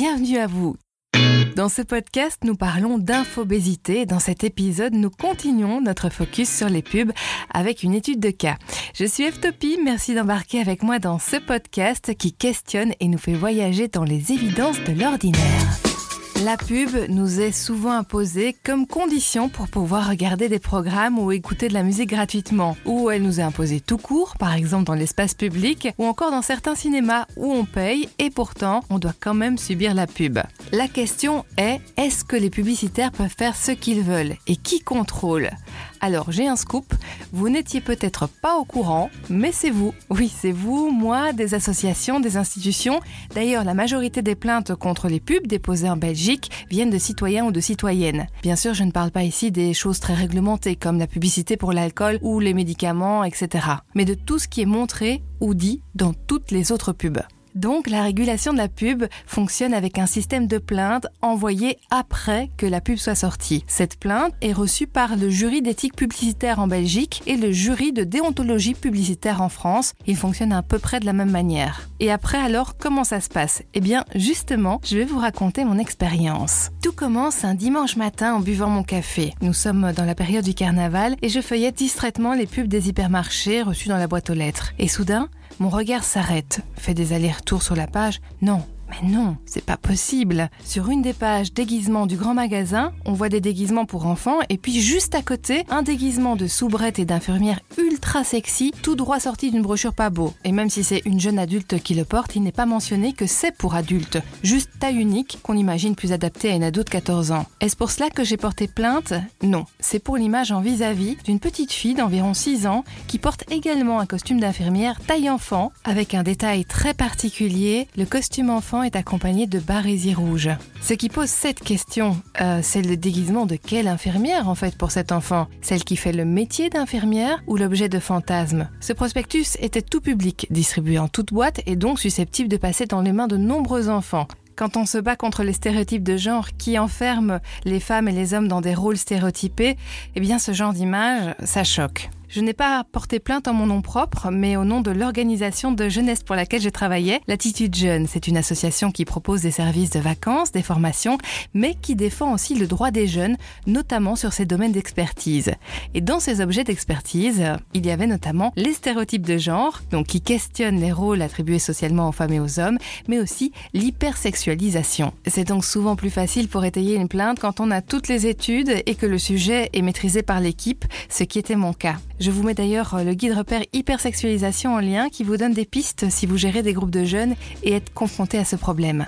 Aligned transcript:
bienvenue 0.00 0.38
à 0.38 0.46
vous. 0.46 0.76
Dans 1.56 1.68
ce 1.68 1.82
podcast, 1.82 2.38
nous 2.42 2.56
parlons 2.56 2.96
d'infobésité. 2.96 4.06
Dans 4.06 4.18
cet 4.18 4.44
épisode, 4.44 4.94
nous 4.94 5.10
continuons 5.10 5.82
notre 5.82 6.08
focus 6.08 6.48
sur 6.48 6.70
les 6.70 6.80
pubs 6.80 7.12
avec 7.52 7.82
une 7.82 7.92
étude 7.92 8.18
de 8.18 8.30
cas. 8.30 8.56
Je 8.94 9.04
suis 9.04 9.24
Eftopie, 9.24 9.78
merci 9.84 10.14
d'embarquer 10.14 10.58
avec 10.58 10.82
moi 10.82 11.00
dans 11.00 11.18
ce 11.18 11.36
podcast 11.36 12.14
qui 12.16 12.32
questionne 12.32 12.94
et 12.98 13.08
nous 13.08 13.18
fait 13.18 13.34
voyager 13.34 13.88
dans 13.88 14.04
les 14.04 14.32
évidences 14.32 14.82
de 14.84 14.98
l'ordinaire. 14.98 15.89
La 16.42 16.56
pub 16.56 16.88
nous 17.10 17.40
est 17.40 17.52
souvent 17.52 17.90
imposée 17.90 18.56
comme 18.64 18.86
condition 18.86 19.50
pour 19.50 19.68
pouvoir 19.68 20.08
regarder 20.08 20.48
des 20.48 20.58
programmes 20.58 21.18
ou 21.18 21.32
écouter 21.32 21.68
de 21.68 21.74
la 21.74 21.82
musique 21.82 22.08
gratuitement. 22.08 22.78
Ou 22.86 23.10
elle 23.10 23.22
nous 23.22 23.40
est 23.40 23.42
imposée 23.42 23.80
tout 23.80 23.98
court, 23.98 24.38
par 24.38 24.54
exemple 24.54 24.84
dans 24.84 24.94
l'espace 24.94 25.34
public, 25.34 25.88
ou 25.98 26.06
encore 26.06 26.30
dans 26.30 26.40
certains 26.40 26.74
cinémas 26.74 27.26
où 27.36 27.52
on 27.52 27.66
paye 27.66 28.08
et 28.18 28.30
pourtant 28.30 28.80
on 28.88 28.98
doit 28.98 29.12
quand 29.20 29.34
même 29.34 29.58
subir 29.58 29.92
la 29.92 30.06
pub. 30.06 30.38
La 30.72 30.88
question 30.88 31.44
est, 31.58 31.80
est-ce 31.98 32.24
que 32.24 32.36
les 32.36 32.48
publicitaires 32.48 33.12
peuvent 33.12 33.34
faire 33.36 33.54
ce 33.54 33.72
qu'ils 33.72 34.00
veulent 34.00 34.36
et 34.46 34.56
qui 34.56 34.80
contrôle? 34.80 35.50
Alors 36.00 36.32
j'ai 36.32 36.48
un 36.48 36.56
scoop, 36.56 36.94
vous 37.32 37.48
n'étiez 37.48 37.80
peut-être 37.80 38.28
pas 38.28 38.56
au 38.56 38.64
courant, 38.64 39.10
mais 39.28 39.52
c'est 39.52 39.70
vous. 39.70 39.94
Oui, 40.08 40.32
c'est 40.34 40.52
vous, 40.52 40.90
moi, 40.90 41.32
des 41.32 41.54
associations, 41.54 42.20
des 42.20 42.36
institutions. 42.36 43.00
D'ailleurs, 43.34 43.64
la 43.64 43.74
majorité 43.74 44.22
des 44.22 44.34
plaintes 44.34 44.74
contre 44.74 45.08
les 45.08 45.20
pubs 45.20 45.46
déposées 45.46 45.90
en 45.90 45.96
Belgique 45.96 46.50
viennent 46.70 46.90
de 46.90 46.98
citoyens 46.98 47.44
ou 47.44 47.52
de 47.52 47.60
citoyennes. 47.60 48.26
Bien 48.42 48.56
sûr, 48.56 48.74
je 48.74 48.84
ne 48.84 48.92
parle 48.92 49.10
pas 49.10 49.24
ici 49.24 49.50
des 49.50 49.74
choses 49.74 50.00
très 50.00 50.14
réglementées 50.14 50.76
comme 50.76 50.98
la 50.98 51.06
publicité 51.06 51.56
pour 51.56 51.72
l'alcool 51.72 52.18
ou 52.22 52.40
les 52.40 52.54
médicaments, 52.54 53.24
etc. 53.24 53.66
Mais 53.94 54.04
de 54.04 54.14
tout 54.14 54.38
ce 54.38 54.48
qui 54.48 54.62
est 54.62 54.66
montré 54.66 55.22
ou 55.40 55.54
dit 55.54 55.82
dans 55.94 56.12
toutes 56.12 56.50
les 56.50 56.72
autres 56.72 56.92
pubs. 56.92 57.20
Donc 57.54 57.88
la 57.88 58.02
régulation 58.02 58.52
de 58.52 58.58
la 58.58 58.68
pub 58.68 59.04
fonctionne 59.26 59.74
avec 59.74 59.98
un 59.98 60.06
système 60.06 60.46
de 60.46 60.58
plainte 60.58 61.06
envoyé 61.22 61.78
après 61.90 62.50
que 62.56 62.66
la 62.66 62.80
pub 62.80 62.96
soit 62.96 63.14
sortie. 63.14 63.64
Cette 63.66 63.98
plainte 63.98 64.34
est 64.40 64.52
reçue 64.52 64.86
par 64.86 65.16
le 65.16 65.30
jury 65.30 65.62
d'éthique 65.62 65.96
publicitaire 65.96 66.58
en 66.58 66.66
Belgique 66.66 67.22
et 67.26 67.36
le 67.36 67.52
jury 67.52 67.92
de 67.92 68.04
déontologie 68.04 68.74
publicitaire 68.74 69.42
en 69.42 69.48
France. 69.48 69.94
Ils 70.06 70.16
fonctionnent 70.16 70.52
à 70.52 70.62
peu 70.62 70.78
près 70.78 71.00
de 71.00 71.06
la 71.06 71.12
même 71.12 71.30
manière. 71.30 71.88
Et 72.00 72.10
après 72.10 72.38
alors, 72.38 72.76
comment 72.76 73.04
ça 73.04 73.20
se 73.20 73.28
passe? 73.28 73.62
Eh 73.74 73.80
bien 73.80 74.04
justement, 74.14 74.80
je 74.84 74.96
vais 74.96 75.04
vous 75.04 75.18
raconter 75.18 75.64
mon 75.64 75.78
expérience. 75.78 76.70
Tout 76.82 76.92
commence 76.92 77.44
un 77.44 77.54
dimanche 77.54 77.96
matin 77.96 78.34
en 78.34 78.40
buvant 78.40 78.68
mon 78.68 78.82
café. 78.82 79.34
Nous 79.40 79.54
sommes 79.54 79.92
dans 79.92 80.04
la 80.04 80.14
période 80.14 80.44
du 80.44 80.54
carnaval 80.54 81.16
et 81.22 81.28
je 81.28 81.40
feuillette 81.40 81.76
distraitement 81.76 82.34
les 82.34 82.46
pubs 82.46 82.68
des 82.68 82.88
hypermarchés 82.88 83.62
reçus 83.62 83.88
dans 83.88 83.96
la 83.96 84.06
boîte 84.06 84.30
aux 84.30 84.34
lettres. 84.34 84.72
Et 84.78 84.88
soudain, 84.88 85.28
mon 85.58 85.68
regard 85.68 86.04
s'arrête, 86.04 86.60
fait 86.76 86.94
des 86.94 87.12
allers-retours 87.12 87.62
sur 87.62 87.76
la 87.76 87.86
page. 87.86 88.20
Non, 88.40 88.64
mais 88.90 89.08
non, 89.08 89.36
c'est 89.46 89.64
pas 89.64 89.76
possible. 89.76 90.50
Sur 90.64 90.90
une 90.90 91.02
des 91.02 91.12
pages 91.12 91.52
déguisement 91.52 92.06
du 92.06 92.16
grand 92.16 92.34
magasin, 92.34 92.92
on 93.04 93.12
voit 93.12 93.28
des 93.28 93.40
déguisements 93.40 93.86
pour 93.86 94.06
enfants 94.06 94.38
et 94.48 94.58
puis 94.58 94.80
juste 94.80 95.14
à 95.14 95.22
côté, 95.22 95.64
un 95.70 95.82
déguisement 95.82 96.36
de 96.36 96.46
soubrette 96.46 96.98
et 96.98 97.04
d'infirmière 97.04 97.60
ultra 97.78 98.24
sexy, 98.24 98.72
tout 98.82 98.96
droit 98.96 99.20
sorti 99.20 99.50
d'une 99.50 99.62
brochure 99.62 99.94
pas 99.94 100.10
beau. 100.10 100.34
Et 100.44 100.52
même 100.52 100.70
si 100.70 100.84
c'est 100.84 101.02
une 101.04 101.20
jeune 101.20 101.38
adulte 101.38 101.82
qui 101.82 101.94
le 101.94 102.04
porte, 102.04 102.36
il 102.36 102.42
n'est 102.42 102.52
pas 102.52 102.66
mentionné 102.66 103.12
que 103.12 103.26
c'est 103.26 103.56
pour 103.56 103.74
adultes. 103.74 104.18
Juste 104.42 104.70
taille 104.78 104.96
unique 104.96 105.38
qu'on 105.42 105.56
imagine 105.56 105.94
plus 105.94 106.12
adaptée 106.12 106.50
à 106.50 106.54
une 106.54 106.64
ado 106.64 106.82
de 106.82 106.88
14 106.88 107.32
ans. 107.32 107.46
Est-ce 107.60 107.76
pour 107.76 107.90
cela 107.90 108.10
que 108.10 108.24
j'ai 108.24 108.36
porté 108.36 108.66
plainte? 108.66 109.14
Non, 109.42 109.64
c'est 109.78 109.98
pour 109.98 110.16
l'image 110.16 110.52
en 110.52 110.60
vis-à-vis 110.60 111.16
d'une 111.24 111.40
petite 111.40 111.72
fille 111.72 111.94
d'environ 111.94 112.34
6 112.34 112.66
ans 112.66 112.84
qui 113.06 113.18
porte 113.18 113.44
également 113.50 114.00
un 114.00 114.06
costume 114.06 114.40
d'infirmière 114.40 115.00
taille 115.00 115.30
enfant 115.30 115.72
avec 115.84 116.14
un 116.14 116.22
détail 116.22 116.64
très 116.64 116.94
particulier. 116.94 117.88
Le 117.96 118.04
costume 118.04 118.50
enfant 118.50 118.79
est 118.82 118.96
accompagné 118.96 119.46
de 119.46 119.58
barésies 119.58 120.14
rouges. 120.14 120.50
Ce 120.80 120.94
qui 120.94 121.08
pose 121.08 121.28
cette 121.28 121.60
question, 121.60 122.20
euh, 122.40 122.60
c'est 122.62 122.82
le 122.82 122.96
déguisement 122.96 123.46
de 123.46 123.56
quelle 123.56 123.88
infirmière 123.88 124.48
en 124.48 124.54
fait 124.54 124.76
pour 124.76 124.90
cet 124.90 125.12
enfant? 125.12 125.48
Celle 125.62 125.84
qui 125.84 125.96
fait 125.96 126.12
le 126.12 126.24
métier 126.24 126.70
d'infirmière 126.70 127.42
ou 127.46 127.56
l'objet 127.56 127.88
de 127.88 127.98
fantasme 127.98 128.68
Ce 128.80 128.92
prospectus 128.92 129.56
était 129.60 129.82
tout 129.82 130.00
public, 130.00 130.46
distribué 130.50 130.98
en 130.98 131.08
toute 131.08 131.32
boîte 131.32 131.60
et 131.66 131.76
donc 131.76 132.00
susceptible 132.00 132.48
de 132.48 132.56
passer 132.56 132.86
dans 132.86 133.02
les 133.02 133.12
mains 133.12 133.28
de 133.28 133.36
nombreux 133.36 133.88
enfants 133.88 134.28
quand 134.56 134.76
on 134.76 134.84
se 134.84 134.98
bat 134.98 135.16
contre 135.16 135.42
les 135.42 135.54
stéréotypes 135.54 136.02
de 136.02 136.18
genre 136.18 136.50
qui 136.58 136.78
enferment 136.78 137.40
les 137.64 137.80
femmes 137.80 138.08
et 138.08 138.12
les 138.12 138.34
hommes 138.34 138.46
dans 138.46 138.60
des 138.60 138.74
rôles 138.74 138.98
stéréotypés, 138.98 139.78
eh 140.14 140.20
bien 140.20 140.38
ce 140.38 140.52
genre 140.52 140.74
d'image, 140.74 141.34
ça 141.44 141.64
choque. 141.64 142.10
Je 142.32 142.40
n'ai 142.40 142.52
pas 142.52 142.84
porté 142.84 143.18
plainte 143.18 143.48
en 143.48 143.54
mon 143.54 143.66
nom 143.66 143.82
propre, 143.82 144.30
mais 144.30 144.56
au 144.56 144.64
nom 144.64 144.80
de 144.80 144.92
l'organisation 144.92 145.72
de 145.72 145.88
jeunesse 145.88 146.22
pour 146.22 146.36
laquelle 146.36 146.60
je 146.60 146.68
travaillais, 146.68 147.20
L'attitude 147.26 147.74
Jeune. 147.74 148.06
C'est 148.06 148.28
une 148.28 148.36
association 148.36 148.92
qui 148.92 149.04
propose 149.04 149.42
des 149.42 149.50
services 149.50 149.90
de 149.90 149.98
vacances, 149.98 150.52
des 150.52 150.62
formations, 150.62 151.18
mais 151.54 151.74
qui 151.74 151.96
défend 151.96 152.32
aussi 152.32 152.54
le 152.54 152.68
droit 152.68 152.92
des 152.92 153.08
jeunes, 153.08 153.36
notamment 153.66 154.14
sur 154.14 154.32
ces 154.32 154.44
domaines 154.44 154.70
d'expertise. 154.70 155.50
Et 155.92 156.00
dans 156.00 156.20
ces 156.20 156.40
objets 156.40 156.62
d'expertise, 156.62 157.42
il 157.74 157.84
y 157.84 157.90
avait 157.90 158.06
notamment 158.06 158.52
les 158.54 158.74
stéréotypes 158.74 159.26
de 159.26 159.36
genre, 159.36 159.80
donc 159.90 160.06
qui 160.06 160.20
questionnent 160.20 160.78
les 160.78 160.92
rôles 160.92 161.22
attribués 161.22 161.58
socialement 161.58 162.08
aux 162.08 162.12
femmes 162.12 162.34
et 162.34 162.38
aux 162.38 162.60
hommes, 162.60 162.78
mais 163.08 163.18
aussi 163.18 163.50
l'hypersexualisation. 163.74 165.12
C'est 165.26 165.48
donc 165.48 165.64
souvent 165.64 165.96
plus 165.96 166.10
facile 166.10 166.46
pour 166.46 166.64
étayer 166.64 166.94
une 166.94 167.08
plainte 167.08 167.40
quand 167.40 167.58
on 167.58 167.72
a 167.72 167.82
toutes 167.82 168.06
les 168.06 168.28
études 168.28 168.84
et 168.86 168.94
que 168.94 169.06
le 169.06 169.18
sujet 169.18 169.68
est 169.72 169.82
maîtrisé 169.82 170.22
par 170.22 170.38
l'équipe, 170.38 170.84
ce 171.08 171.24
qui 171.24 171.40
était 171.40 171.56
mon 171.56 171.72
cas. 171.72 171.96
Je 172.20 172.30
vous 172.30 172.42
mets 172.42 172.52
d'ailleurs 172.52 172.94
euh, 172.94 173.02
le 173.02 173.14
guide 173.14 173.32
repère 173.32 173.64
hypersexualisation 173.72 174.74
en 174.74 174.80
lien 174.80 175.08
qui 175.08 175.24
vous 175.24 175.38
donne 175.38 175.54
des 175.54 175.64
pistes 175.64 176.10
si 176.10 176.26
vous 176.26 176.36
gérez 176.36 176.62
des 176.62 176.74
groupes 176.74 176.90
de 176.90 177.04
jeunes 177.04 177.34
et 177.62 177.72
êtes 177.72 177.94
confronté 177.94 178.36
à 178.36 178.44
ce 178.44 178.56
problème. 178.56 179.06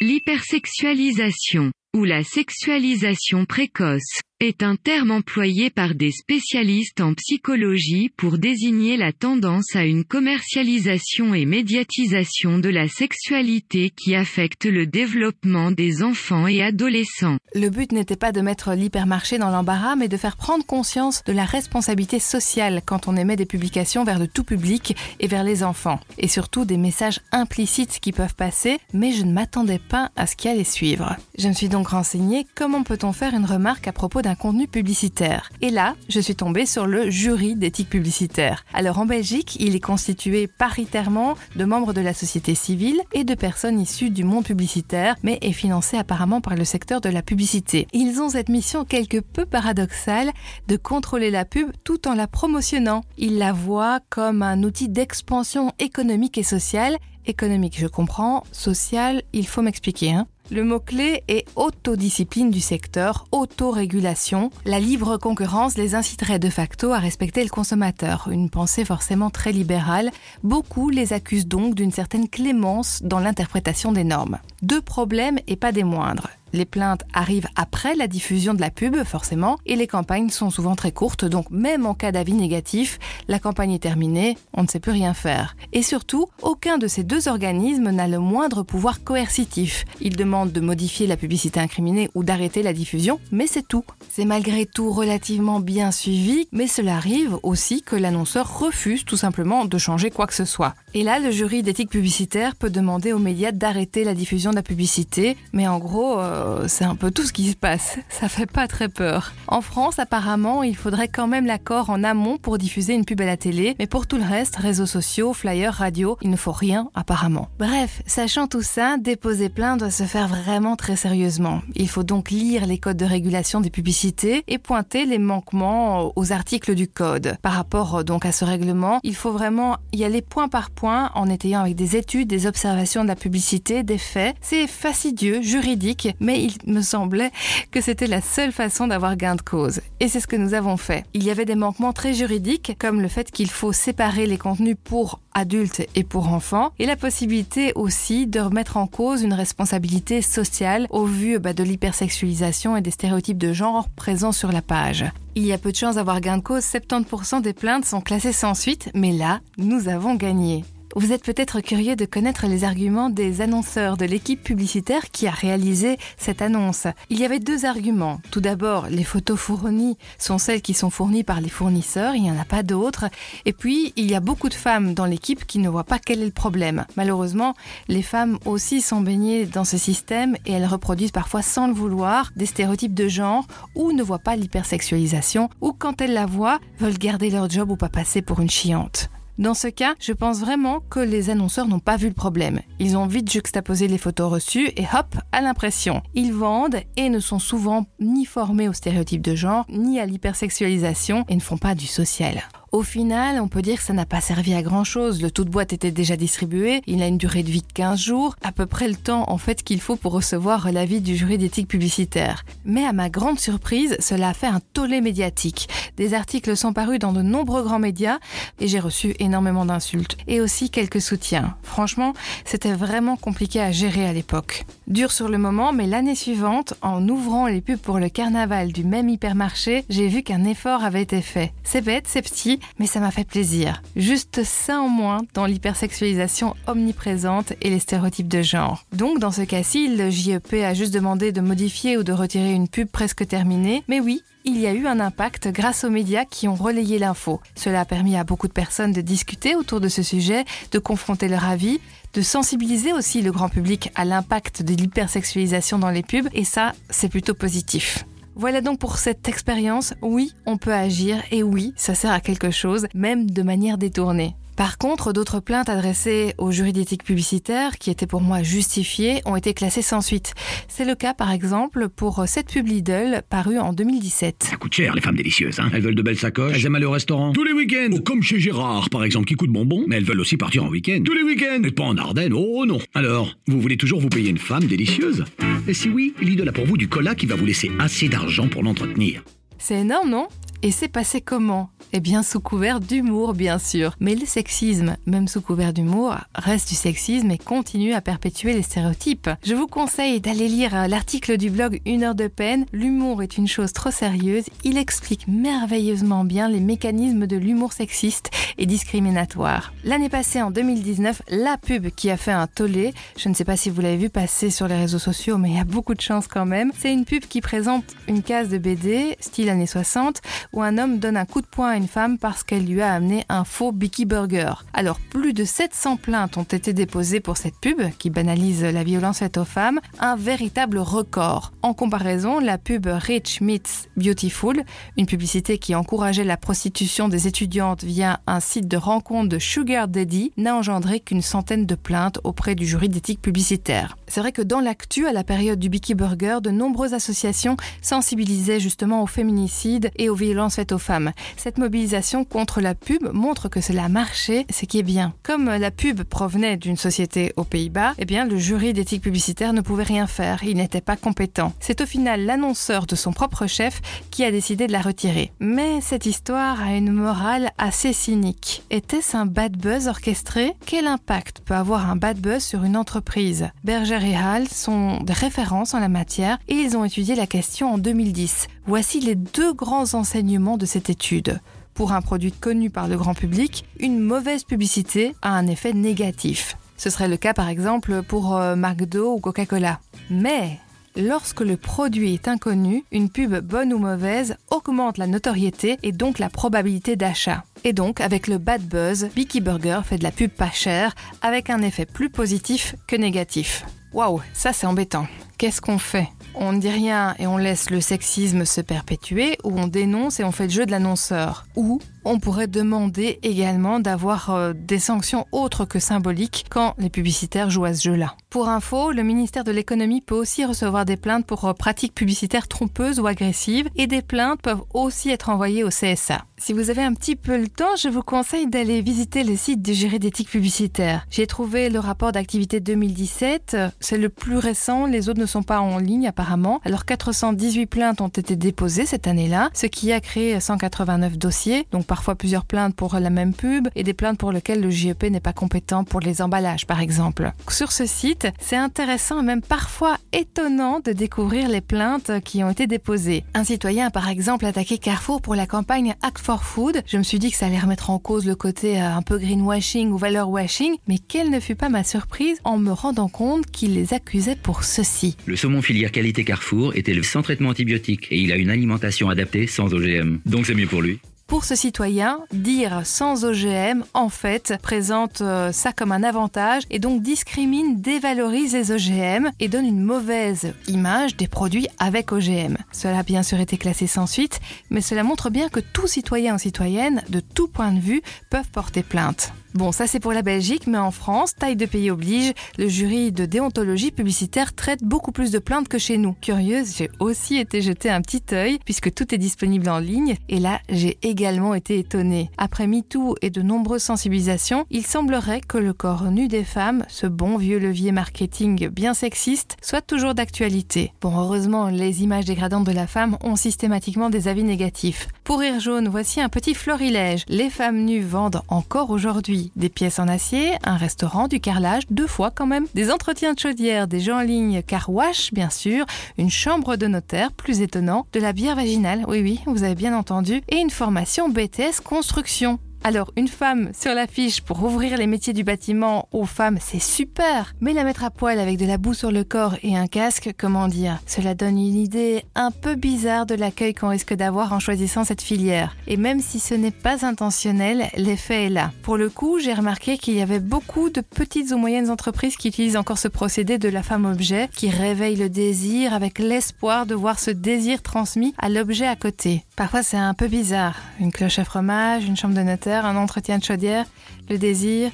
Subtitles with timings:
[0.00, 8.36] L'hypersexualisation, ou la sexualisation précoce, est un terme employé par des spécialistes en psychologie pour
[8.36, 15.70] désigner la tendance à une commercialisation et médiatisation de la sexualité qui affecte le développement
[15.70, 17.38] des enfants et adolescents.
[17.54, 21.32] Le but n'était pas de mettre l'hypermarché dans l'embarras, mais de faire prendre conscience de
[21.32, 25.62] la responsabilité sociale quand on émet des publications vers le tout public et vers les
[25.62, 26.00] enfants.
[26.18, 30.36] Et surtout des messages implicites qui peuvent passer, mais je ne m'attendais pas à ce
[30.36, 31.16] qui allait suivre.
[31.38, 35.50] Je me suis donc renseignée comment peut-on faire une remarque à propos contenu publicitaire.
[35.60, 38.64] Et là, je suis tombée sur le jury d'éthique publicitaire.
[38.74, 43.34] Alors en Belgique, il est constitué paritairement de membres de la société civile et de
[43.34, 47.86] personnes issues du monde publicitaire, mais est financé apparemment par le secteur de la publicité.
[47.92, 50.32] Ils ont cette mission quelque peu paradoxale
[50.68, 53.04] de contrôler la pub tout en la promotionnant.
[53.18, 59.46] Ils la voient comme un outil d'expansion économique et sociale économique, je comprends, social, il
[59.46, 60.12] faut m'expliquer.
[60.12, 64.50] Hein le mot-clé est autodiscipline du secteur, autorégulation.
[64.64, 69.52] La libre concurrence les inciterait de facto à respecter le consommateur, une pensée forcément très
[69.52, 70.10] libérale.
[70.42, 74.38] Beaucoup les accusent donc d'une certaine clémence dans l'interprétation des normes.
[74.62, 76.30] Deux problèmes et pas des moindres.
[76.56, 80.74] Les plaintes arrivent après la diffusion de la pub, forcément, et les campagnes sont souvent
[80.74, 82.98] très courtes, donc même en cas d'avis négatif,
[83.28, 85.54] la campagne est terminée, on ne sait plus rien faire.
[85.74, 89.84] Et surtout, aucun de ces deux organismes n'a le moindre pouvoir coercitif.
[90.00, 93.84] Ils demandent de modifier la publicité incriminée ou d'arrêter la diffusion, mais c'est tout.
[94.08, 99.66] C'est malgré tout relativement bien suivi, mais cela arrive aussi que l'annonceur refuse tout simplement
[99.66, 100.74] de changer quoi que ce soit.
[100.94, 104.62] Et là, le jury d'éthique publicitaire peut demander aux médias d'arrêter la diffusion de la
[104.62, 107.98] publicité, mais en gros, euh, c'est un peu tout ce qui se passe.
[108.08, 109.32] Ça fait pas très peur.
[109.48, 113.26] En France, apparemment, il faudrait quand même l'accord en amont pour diffuser une pub à
[113.26, 116.90] la télé, mais pour tout le reste, réseaux sociaux, flyers, radio, il ne faut rien
[116.94, 117.48] apparemment.
[117.58, 121.62] Bref, sachant tout ça, déposer plainte doit se faire vraiment très sérieusement.
[121.74, 126.32] Il faut donc lire les codes de régulation des publicités et pointer les manquements aux
[126.32, 127.36] articles du code.
[127.42, 131.28] Par rapport donc à ce règlement, il faut vraiment y aller point par point en
[131.28, 134.36] étayant avec des études, des observations de la publicité, des faits.
[134.40, 137.30] C'est fastidieux, juridique, mais il me semblait
[137.70, 139.80] que c'était la seule façon d'avoir gain de cause.
[140.00, 141.04] Et c'est ce que nous avons fait.
[141.14, 144.76] Il y avait des manquements très juridiques, comme le fait qu'il faut séparer les contenus
[144.82, 150.22] pour adultes et pour enfants, et la possibilité aussi de remettre en cause une responsabilité
[150.22, 155.04] sociale au vu bah, de l'hypersexualisation et des stéréotypes de genre présents sur la page.
[155.34, 158.32] Il y a peu de chances d'avoir gain de cause, 70% des plaintes sont classées
[158.32, 160.64] sans suite, mais là, nous avons gagné.
[160.98, 165.30] Vous êtes peut-être curieux de connaître les arguments des annonceurs de l'équipe publicitaire qui a
[165.30, 166.86] réalisé cette annonce.
[167.10, 168.18] Il y avait deux arguments.
[168.30, 172.30] Tout d'abord, les photos fournies sont celles qui sont fournies par les fournisseurs, il n'y
[172.30, 173.10] en a pas d'autres.
[173.44, 176.22] Et puis, il y a beaucoup de femmes dans l'équipe qui ne voient pas quel
[176.22, 176.86] est le problème.
[176.96, 177.52] Malheureusement,
[177.88, 182.32] les femmes aussi sont baignées dans ce système et elles reproduisent parfois sans le vouloir
[182.36, 186.96] des stéréotypes de genre ou ne voient pas l'hypersexualisation ou quand elles la voient, veulent
[186.96, 189.10] garder leur job ou pas passer pour une chiante.
[189.38, 192.60] Dans ce cas, je pense vraiment que les annonceurs n'ont pas vu le problème.
[192.78, 196.02] Ils ont vite juxtaposé les photos reçues et hop, à l'impression.
[196.14, 201.26] Ils vendent et ne sont souvent ni formés aux stéréotypes de genre, ni à l'hypersexualisation
[201.28, 202.48] et ne font pas du social.
[202.72, 205.22] Au final, on peut dire que ça n'a pas servi à grand chose.
[205.22, 206.82] Le tout de boîte était déjà distribué.
[206.86, 209.38] Il a une durée de vie de 15 jours, à peu près le temps en
[209.38, 212.44] fait qu'il faut pour recevoir l'avis du jury d'éthique publicitaire.
[212.64, 215.68] Mais à ma grande surprise, cela a fait un tollé médiatique.
[215.96, 218.18] Des articles sont parus dans de nombreux grands médias
[218.60, 221.56] et j'ai reçu énormément d'insultes et aussi quelques soutiens.
[221.62, 222.14] Franchement,
[222.44, 224.64] c'était vraiment compliqué à gérer à l'époque.
[224.88, 228.84] Dur sur le moment, mais l'année suivante, en ouvrant les pubs pour le carnaval du
[228.84, 231.52] même hypermarché, j'ai vu qu'un effort avait été fait.
[231.64, 233.82] C'est bête, c'est petit, mais ça m'a fait plaisir.
[233.96, 238.84] Juste ça en moins dans l'hypersexualisation omniprésente et les stéréotypes de genre.
[238.92, 242.68] Donc dans ce cas-ci, le JEP a juste demandé de modifier ou de retirer une
[242.68, 246.46] pub presque terminée, mais oui, il y a eu un impact grâce aux médias qui
[246.46, 247.40] ont relayé l'info.
[247.56, 251.26] Cela a permis à beaucoup de personnes de discuter autour de ce sujet, de confronter
[251.28, 251.80] leur avis,
[252.14, 256.72] de sensibiliser aussi le grand public à l'impact de l'hypersexualisation dans les pubs, et ça,
[256.90, 258.06] c'est plutôt positif.
[258.38, 262.50] Voilà donc pour cette expérience, oui, on peut agir et oui, ça sert à quelque
[262.50, 264.36] chose, même de manière détournée.
[264.56, 269.36] Par contre, d'autres plaintes adressées au jury d'éthique publicitaire, qui étaient pour moi justifiées, ont
[269.36, 270.32] été classées sans suite.
[270.66, 274.44] C'est le cas, par exemple, pour cette pub Lidl parue en 2017.
[274.48, 276.86] Ça coûte cher, les femmes délicieuses, hein Elles veulent de belles sacoches, elles aiment aller
[276.86, 277.32] au restaurant.
[277.32, 280.20] Tous les week-ends Ou comme chez Gérard, par exemple, qui coûte bonbon, mais elles veulent
[280.20, 281.02] aussi partir en week-end.
[281.04, 284.30] Tous les week-ends Et pas en Ardennes, oh non Alors, vous voulez toujours vous payer
[284.30, 285.24] une femme délicieuse?
[285.68, 288.48] Et si oui, Lidl a pour vous du cola qui va vous laisser assez d'argent
[288.48, 289.22] pour l'entretenir.
[289.58, 290.28] C'est énorme, non?
[290.62, 291.70] Et c'est passé comment?
[291.92, 293.94] Eh bien, sous couvert d'humour, bien sûr.
[294.00, 298.62] Mais le sexisme, même sous couvert d'humour, reste du sexisme et continue à perpétuer les
[298.62, 299.30] stéréotypes.
[299.44, 302.66] Je vous conseille d'aller lire l'article du blog Une heure de peine.
[302.72, 304.44] L'humour est une chose trop sérieuse.
[304.64, 309.72] Il explique merveilleusement bien les mécanismes de l'humour sexiste et discriminatoire.
[309.84, 313.56] L'année passée, en 2019, la pub qui a fait un tollé, je ne sais pas
[313.56, 316.00] si vous l'avez vu passer sur les réseaux sociaux, mais il y a beaucoup de
[316.00, 316.72] chance quand même.
[316.76, 320.20] C'est une pub qui présente une case de BD, style années 60,
[320.52, 322.92] où un homme donne un coup de poing à une femme parce qu'elle lui a
[322.92, 324.52] amené un faux Bicky Burger.
[324.72, 329.18] Alors, plus de 700 plaintes ont été déposées pour cette pub qui banalise la violence
[329.18, 331.52] faite aux femmes, un véritable record.
[331.62, 334.62] En comparaison, la pub Rich Meets Beautiful,
[334.96, 339.88] une publicité qui encourageait la prostitution des étudiantes via un site de rencontre de Sugar
[339.88, 343.96] Daddy, n'a engendré qu'une centaine de plaintes auprès du jury d'éthique publicitaire.
[344.06, 348.60] C'est vrai que dans l'actu, à la période du Bicky Burger, de nombreuses associations sensibilisaient
[348.60, 351.12] justement au féminicide et aux violences faites aux femmes.
[351.36, 355.14] Cette mobilisation contre la pub montre que cela marchait, ce qui est bien.
[355.22, 359.60] Comme la pub provenait d'une société aux Pays-Bas, eh bien le jury d'éthique publicitaire ne
[359.60, 361.52] pouvait rien faire, il n'était pas compétent.
[361.60, 365.32] C'est au final l'annonceur de son propre chef qui a décidé de la retirer.
[365.40, 368.62] Mais cette histoire a une morale assez cynique.
[368.70, 370.52] Était-ce un bad buzz orchestré?
[370.66, 373.48] Quel impact peut avoir un bad buzz sur une entreprise?
[373.64, 377.74] Berger et Hall sont des références en la matière et ils ont étudié la question
[377.74, 378.48] en 2010.
[378.66, 381.40] Voici les deux grands enseignements de cette étude
[381.74, 386.56] pour un produit connu par le grand public, une mauvaise publicité a un effet négatif.
[386.76, 389.78] Ce serait le cas par exemple pour euh, McDo ou Coca-Cola.
[390.10, 390.58] Mais
[390.96, 396.18] lorsque le produit est inconnu, une pub bonne ou mauvaise augmente la notoriété et donc
[396.18, 397.44] la probabilité d'achat.
[397.64, 401.50] Et donc, avec le bad buzz, Bicky Burger fait de la pub pas chère avec
[401.50, 403.64] un effet plus positif que négatif.
[403.92, 405.06] Waouh, ça c'est embêtant.
[405.38, 406.08] Qu'est-ce qu'on fait?
[406.34, 410.24] On ne dit rien et on laisse le sexisme se perpétuer, ou on dénonce et
[410.24, 411.46] on fait le jeu de l'annonceur.
[411.56, 417.50] Ou on pourrait demander également d'avoir euh, des sanctions autres que symboliques quand les publicitaires
[417.50, 418.14] jouent à ce jeu-là.
[418.30, 422.46] Pour info, le ministère de l'économie peut aussi recevoir des plaintes pour euh, pratiques publicitaires
[422.46, 426.24] trompeuses ou agressives et des plaintes peuvent aussi être envoyées au CSA.
[426.38, 429.62] Si vous avez un petit peu le temps, je vous conseille d'aller visiter le site
[429.62, 431.06] du jury d'éthique publicitaire.
[431.10, 435.60] J'ai trouvé le rapport d'activité 2017, c'est le plus récent, les autres ne sont pas
[435.60, 436.60] en ligne apparemment.
[436.64, 441.86] Alors 418 plaintes ont été déposées cette année-là, ce qui a créé 189 dossiers, donc
[441.96, 445.18] parfois plusieurs plaintes pour la même pub et des plaintes pour lesquelles le JEP n'est
[445.18, 447.32] pas compétent pour les emballages par exemple.
[447.48, 452.50] Sur ce site, c'est intéressant et même parfois étonnant de découvrir les plaintes qui ont
[452.50, 453.24] été déposées.
[453.32, 456.82] Un citoyen a par exemple attaqué Carrefour pour la campagne Act for Food.
[456.84, 459.16] Je me suis dit que ça allait remettre en cause le côté euh, un peu
[459.16, 463.46] greenwashing ou valeur washing, mais quelle ne fut pas ma surprise en me rendant compte
[463.46, 465.16] qu'il les accusait pour ceci.
[465.24, 469.08] Le saumon filière qualité Carrefour était le sans traitement antibiotique et il a une alimentation
[469.08, 470.18] adaptée sans OGM.
[470.26, 471.00] Donc c'est mieux pour lui.
[471.26, 476.78] Pour ce citoyen, dire sans OGM, en fait, présente euh, ça comme un avantage et
[476.78, 482.56] donc discrimine, dévalorise les OGM et donne une mauvaise image des produits avec OGM.
[482.70, 484.38] Cela a bien sûr été classé sans suite,
[484.70, 488.50] mais cela montre bien que tout citoyen ou citoyenne, de tout point de vue, peuvent
[488.52, 489.32] porter plainte.
[489.56, 493.10] Bon, ça c'est pour la Belgique, mais en France, taille de pays oblige, le jury
[493.10, 496.14] de déontologie publicitaire traite beaucoup plus de plaintes que chez nous.
[496.20, 500.40] Curieuse, j'ai aussi été jeter un petit œil, puisque tout est disponible en ligne, et
[500.40, 502.30] là, j'ai également été étonnée.
[502.36, 507.06] Après MeToo et de nombreuses sensibilisations, il semblerait que le corps nu des femmes, ce
[507.06, 510.92] bon vieux levier marketing bien sexiste, soit toujours d'actualité.
[511.00, 515.08] Bon, heureusement, les images dégradantes de la femme ont systématiquement des avis négatifs.
[515.24, 517.24] Pour Rire Jaune, voici un petit florilège.
[517.28, 522.06] Les femmes nues vendent encore aujourd'hui des pièces en acier, un restaurant, du carrelage, deux
[522.06, 525.86] fois quand même, des entretiens de chaudière, des jeux en ligne, car wash bien sûr,
[526.18, 529.96] une chambre de notaire, plus étonnant, de la bière vaginale, oui oui, vous avez bien
[529.96, 532.58] entendu, et une formation BTS construction.
[532.88, 537.52] Alors, une femme sur l'affiche pour ouvrir les métiers du bâtiment aux femmes, c'est super.
[537.60, 540.30] Mais la mettre à poil avec de la boue sur le corps et un casque,
[540.38, 541.00] comment dire?
[541.04, 545.20] Cela donne une idée un peu bizarre de l'accueil qu'on risque d'avoir en choisissant cette
[545.20, 545.74] filière.
[545.88, 548.70] Et même si ce n'est pas intentionnel, l'effet est là.
[548.82, 552.46] Pour le coup, j'ai remarqué qu'il y avait beaucoup de petites ou moyennes entreprises qui
[552.46, 556.94] utilisent encore ce procédé de la femme objet, qui réveille le désir avec l'espoir de
[556.94, 559.44] voir ce désir transmis à l'objet à côté.
[559.56, 560.76] Parfois, c'est un peu bizarre.
[561.00, 563.86] Une cloche à fromage, une chambre de notaire, un entretien de chaudière,
[564.28, 564.90] le désir.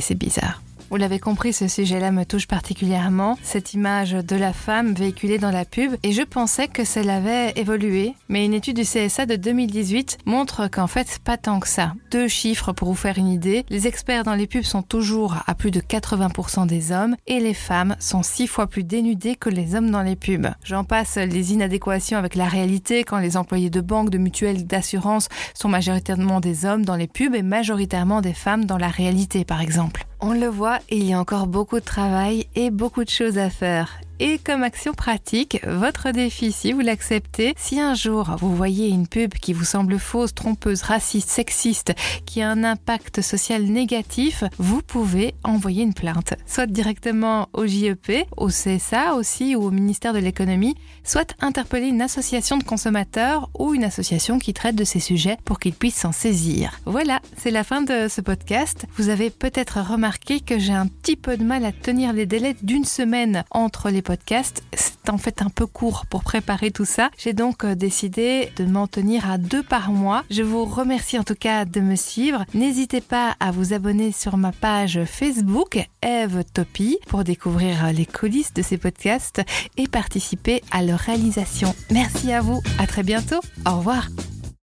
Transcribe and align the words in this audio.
C'est 0.00 0.14
bizarre. 0.14 0.62
Vous 0.90 0.96
l'avez 0.96 1.18
compris, 1.18 1.52
ce 1.52 1.68
sujet-là 1.68 2.10
me 2.12 2.24
touche 2.24 2.46
particulièrement, 2.46 3.36
cette 3.42 3.74
image 3.74 4.12
de 4.12 4.36
la 4.36 4.54
femme 4.54 4.94
véhiculée 4.94 5.36
dans 5.36 5.50
la 5.50 5.66
pub, 5.66 5.92
et 6.02 6.12
je 6.12 6.22
pensais 6.22 6.66
que 6.66 6.84
cela 6.84 7.16
avait 7.16 7.52
évolué, 7.56 8.14
mais 8.30 8.46
une 8.46 8.54
étude 8.54 8.76
du 8.76 8.84
CSA 8.84 9.26
de 9.26 9.36
2018 9.36 10.18
montre 10.24 10.66
qu'en 10.68 10.86
fait, 10.86 11.18
pas 11.22 11.36
tant 11.36 11.60
que 11.60 11.68
ça. 11.68 11.92
Deux 12.10 12.26
chiffres 12.26 12.72
pour 12.72 12.88
vous 12.88 12.94
faire 12.94 13.18
une 13.18 13.28
idée, 13.28 13.66
les 13.68 13.86
experts 13.86 14.24
dans 14.24 14.34
les 14.34 14.46
pubs 14.46 14.62
sont 14.62 14.80
toujours 14.80 15.36
à 15.46 15.54
plus 15.54 15.70
de 15.70 15.80
80% 15.80 16.66
des 16.66 16.90
hommes, 16.90 17.16
et 17.26 17.38
les 17.38 17.54
femmes 17.54 17.94
sont 17.98 18.22
six 18.22 18.46
fois 18.46 18.66
plus 18.66 18.84
dénudées 18.84 19.36
que 19.36 19.50
les 19.50 19.74
hommes 19.74 19.90
dans 19.90 20.02
les 20.02 20.16
pubs. 20.16 20.48
J'en 20.64 20.84
passe 20.84 21.16
les 21.16 21.52
inadéquations 21.52 22.16
avec 22.16 22.34
la 22.34 22.46
réalité 22.46 23.04
quand 23.04 23.18
les 23.18 23.36
employés 23.36 23.68
de 23.68 23.82
banque, 23.82 24.08
de 24.08 24.16
mutuelles, 24.16 24.66
d'assurance 24.66 25.28
sont 25.52 25.68
majoritairement 25.68 26.40
des 26.40 26.64
hommes 26.64 26.86
dans 26.86 26.96
les 26.96 27.08
pubs 27.08 27.34
et 27.34 27.42
majoritairement 27.42 28.22
des 28.22 28.32
femmes 28.32 28.64
dans 28.64 28.78
la 28.78 28.88
réalité 28.88 29.44
par 29.44 29.60
exemple. 29.60 30.06
On 30.20 30.32
le 30.32 30.48
voit, 30.48 30.80
il 30.90 31.04
y 31.04 31.12
a 31.12 31.20
encore 31.20 31.46
beaucoup 31.46 31.78
de 31.78 31.84
travail 31.84 32.46
et 32.56 32.70
beaucoup 32.70 33.04
de 33.04 33.08
choses 33.08 33.38
à 33.38 33.50
faire. 33.50 34.00
Et 34.20 34.38
comme 34.38 34.64
action 34.64 34.94
pratique, 34.94 35.60
votre 35.64 36.10
défi, 36.10 36.50
si 36.50 36.72
vous 36.72 36.80
l'acceptez, 36.80 37.54
si 37.56 37.78
un 37.78 37.94
jour 37.94 38.34
vous 38.40 38.54
voyez 38.54 38.88
une 38.88 39.06
pub 39.06 39.34
qui 39.34 39.52
vous 39.52 39.64
semble 39.64 39.96
fausse, 40.00 40.34
trompeuse, 40.34 40.82
raciste, 40.82 41.28
sexiste, 41.28 41.94
qui 42.26 42.42
a 42.42 42.50
un 42.50 42.64
impact 42.64 43.20
social 43.20 43.62
négatif, 43.62 44.42
vous 44.58 44.82
pouvez 44.82 45.34
envoyer 45.44 45.84
une 45.84 45.94
plainte, 45.94 46.34
soit 46.46 46.66
directement 46.66 47.48
au 47.52 47.66
JEP, 47.66 48.26
au 48.36 48.48
CSA 48.48 49.14
aussi 49.14 49.54
ou 49.54 49.62
au 49.62 49.70
ministère 49.70 50.12
de 50.12 50.18
l'économie, 50.18 50.74
soit 51.04 51.36
interpeller 51.40 51.86
une 51.86 52.02
association 52.02 52.58
de 52.58 52.64
consommateurs 52.64 53.48
ou 53.56 53.72
une 53.72 53.84
association 53.84 54.40
qui 54.40 54.52
traite 54.52 54.74
de 54.74 54.84
ces 54.84 55.00
sujets 55.00 55.36
pour 55.44 55.60
qu'ils 55.60 55.74
puissent 55.74 55.94
s'en 56.00 56.12
saisir. 56.12 56.80
Voilà, 56.86 57.20
c'est 57.36 57.52
la 57.52 57.62
fin 57.62 57.82
de 57.82 58.08
ce 58.08 58.20
podcast. 58.20 58.86
Vous 58.96 59.10
avez 59.10 59.30
peut-être 59.30 59.78
remarqué 59.80 60.40
que 60.40 60.58
j'ai 60.58 60.72
un 60.72 60.88
petit 60.88 61.14
peu 61.14 61.36
de 61.36 61.44
mal 61.44 61.64
à 61.64 61.70
tenir 61.70 62.12
les 62.12 62.26
délais 62.26 62.56
d'une 62.62 62.84
semaine 62.84 63.44
entre 63.52 63.90
les 63.90 64.02
C'est 64.72 65.10
en 65.10 65.18
fait 65.18 65.42
un 65.42 65.50
peu 65.50 65.66
court 65.66 66.06
pour 66.08 66.22
préparer 66.22 66.70
tout 66.70 66.84
ça. 66.84 67.10
J'ai 67.18 67.32
donc 67.32 67.64
euh, 67.64 67.74
décidé 67.74 68.52
de 68.56 68.64
m'en 68.64 68.86
tenir 68.86 69.30
à 69.30 69.38
deux 69.38 69.62
par 69.62 69.90
mois. 69.90 70.24
Je 70.30 70.42
vous 70.42 70.64
remercie 70.64 71.18
en 71.18 71.24
tout 71.24 71.34
cas 71.34 71.64
de 71.64 71.80
me 71.80 71.96
suivre. 71.96 72.44
N'hésitez 72.54 73.00
pas 73.00 73.36
à 73.40 73.50
vous 73.50 73.72
abonner 73.72 74.12
sur 74.12 74.36
ma 74.36 74.52
page 74.52 75.00
Facebook 75.04 75.78
Eve 76.02 76.44
Topi 76.52 76.98
pour 77.06 77.24
découvrir 77.24 77.92
les 77.92 78.06
coulisses 78.06 78.54
de 78.54 78.62
ces 78.62 78.78
podcasts 78.78 79.42
et 79.76 79.88
participer 79.88 80.62
à 80.70 80.82
leur 80.82 80.98
réalisation. 80.98 81.74
Merci 81.90 82.32
à 82.32 82.40
vous. 82.40 82.60
À 82.78 82.86
très 82.86 83.02
bientôt. 83.02 83.40
Au 83.66 83.76
revoir. 83.78 84.08